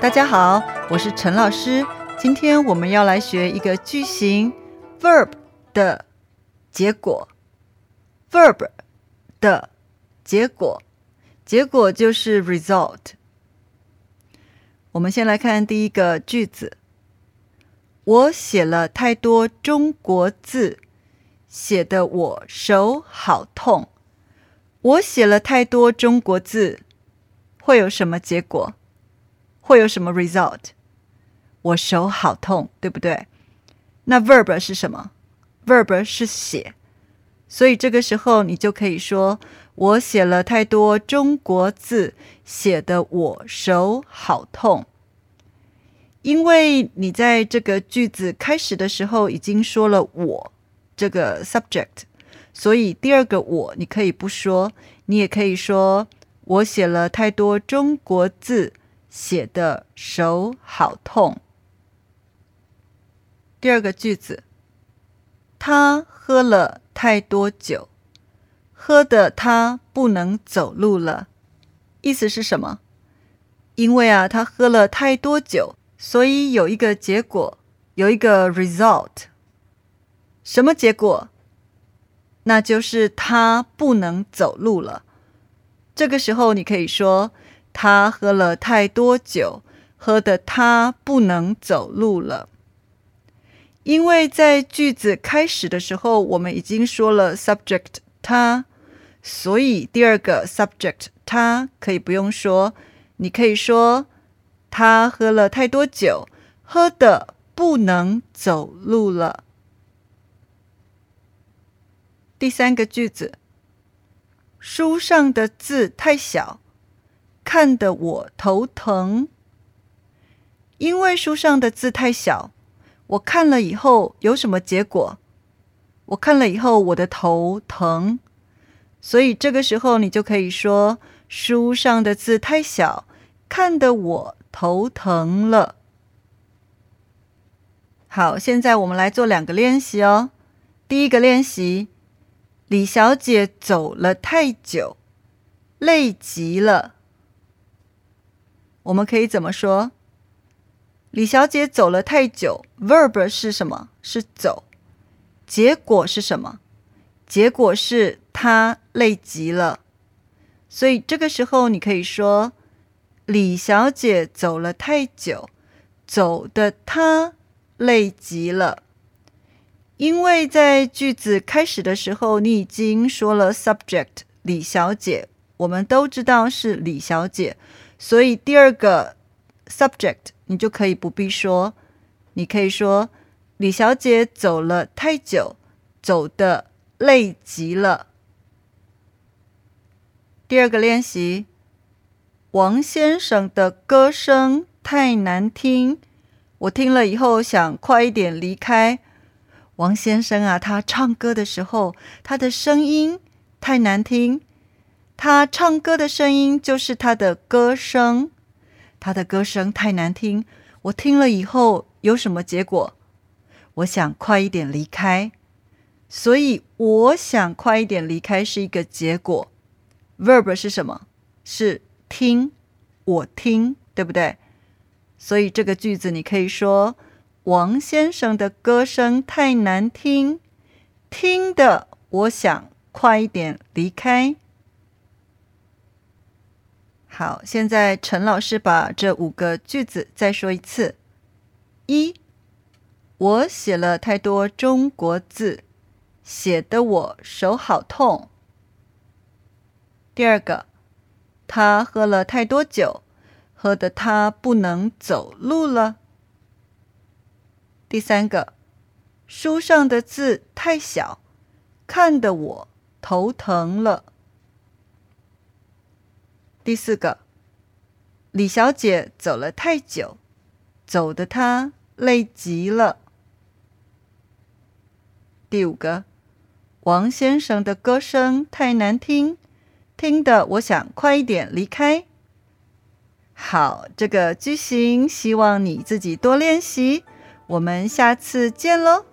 [0.00, 1.84] 大家好，我是陈老师。
[2.16, 4.52] 今天我们要来学一个句型
[5.00, 5.32] verb
[5.74, 6.04] 的
[6.70, 7.28] 结果
[8.30, 8.68] ，verb
[9.40, 9.70] 的
[10.22, 10.80] 结果，
[11.44, 13.14] 结果就是 result。
[14.92, 16.76] 我们先来看第一个句子：
[18.04, 20.78] 我写了太多中国字，
[21.48, 23.88] 写的我手好痛。
[24.80, 26.78] 我写了太多中国字，
[27.60, 28.74] 会有什么结果？
[29.68, 30.70] 会有什么 result？
[31.60, 33.26] 我手好痛，对不对？
[34.04, 35.10] 那 verb 是什么
[35.66, 36.72] ？verb 是写，
[37.46, 39.38] 所以这个时候你就可以说：
[39.74, 42.14] 我写了太多中国字，
[42.46, 44.86] 写的我手好痛。
[46.22, 50.52] 因为你在这个句子开始的时候已经说了我
[50.96, 52.04] 这个 subject，
[52.54, 54.72] 所以第二个我你可以不说，
[55.04, 56.08] 你也可以说
[56.44, 58.72] 我写了太多中国字。
[59.08, 61.40] 写的手好痛。
[63.60, 64.44] 第二个句子，
[65.58, 67.88] 他喝了太多酒，
[68.72, 71.28] 喝的他不能走路了。
[72.02, 72.80] 意思是什么？
[73.74, 77.58] 因为啊，他喝了太多酒，所以有一个结果，
[77.94, 79.24] 有一个 result。
[80.44, 81.28] 什么结果？
[82.44, 85.02] 那就是他不能走路了。
[85.94, 87.32] 这个时候，你可以说。
[87.80, 89.62] 他喝了太多酒，
[89.96, 92.48] 喝的他不能走路了。
[93.84, 98.64] 因为在句子开始的时候，我们已经说了 subject 他，
[99.22, 102.74] 所以第二个 subject 他可以不用说。
[103.18, 104.06] 你可以说
[104.72, 106.28] 他喝了太多酒，
[106.64, 109.44] 喝的不能走路了。
[112.40, 113.34] 第三个句子，
[114.58, 116.58] 书上的字太小。
[117.50, 119.26] 看得我头疼，
[120.76, 122.50] 因为书上的字太小，
[123.06, 125.18] 我看了以后有什么结果？
[126.04, 128.18] 我看了以后我的头疼，
[129.00, 133.06] 所以这个时候你就可以说书上的字太小，
[133.48, 135.76] 看得我头疼了。
[138.08, 140.32] 好，现在我们来做两个练习哦。
[140.86, 141.88] 第一个练习，
[142.66, 144.98] 李小姐走了太久，
[145.78, 146.96] 累极了。
[148.88, 149.92] 我们可以怎么说？
[151.10, 153.90] 李小姐走了太久，verb 是什么？
[154.00, 154.64] 是走。
[155.46, 156.60] 结果是什么？
[157.26, 159.80] 结果是她累极了。
[160.70, 162.52] 所以这个时候你可以说，
[163.26, 165.50] 李小姐走了太久，
[166.06, 167.34] 走的她
[167.76, 168.82] 累极了。
[169.98, 175.28] 因为在句子开始的时候，你已经说了 subject 李小姐，
[175.58, 177.58] 我们都知道是李小姐。
[177.98, 179.16] 所以第二个
[179.66, 181.74] subject 你就可以不必说，
[182.34, 183.10] 你可以说
[183.56, 185.56] 李小姐走了太久，
[186.00, 188.06] 走的累极了。
[190.46, 191.46] 第二个练习，
[192.52, 195.98] 王先生的歌声太难听，
[196.58, 199.00] 我听了以后想快一点离开。
[199.76, 203.20] 王先生啊，他唱歌的时候，他的声音
[203.60, 204.40] 太难听。
[205.20, 208.30] 他唱歌的声音就是他的歌声，
[209.00, 210.44] 他的歌声太难听。
[210.82, 212.94] 我听了以后有什么结果？
[213.74, 215.32] 我想快一点离开，
[216.08, 219.50] 所以我想快一点离开是一个结果。
[220.20, 221.08] Verb 是什么？
[221.42, 222.52] 是听，
[223.04, 224.36] 我听，对不对？
[225.18, 226.96] 所以这个句子你可以说：
[227.42, 230.38] 王先生的歌声太难听，
[231.10, 234.36] 听的我想快一点离开。
[237.18, 240.94] 好，现在陈老师把这五个句子再说一次：
[241.86, 242.14] 一，
[243.16, 245.64] 我写了太多中国字，
[246.22, 248.28] 写得我手好痛。
[250.14, 250.66] 第二个，
[251.48, 253.02] 他喝了太多酒，
[253.52, 255.96] 喝得他不能走路了。
[257.88, 258.52] 第三个，
[259.26, 261.18] 书上的字太小，
[261.88, 262.68] 看得我
[263.02, 264.04] 头疼了。
[266.68, 267.20] 第四个，
[268.30, 270.18] 李小姐走了太久，
[270.86, 272.98] 走的她累极了。
[275.48, 276.04] 第五个，
[276.80, 279.38] 王先生的歌声太难听，
[279.96, 282.04] 听得我想快一点离开。
[283.32, 287.02] 好，这个句型希望你自己多练习，
[287.46, 289.06] 我们下次见喽。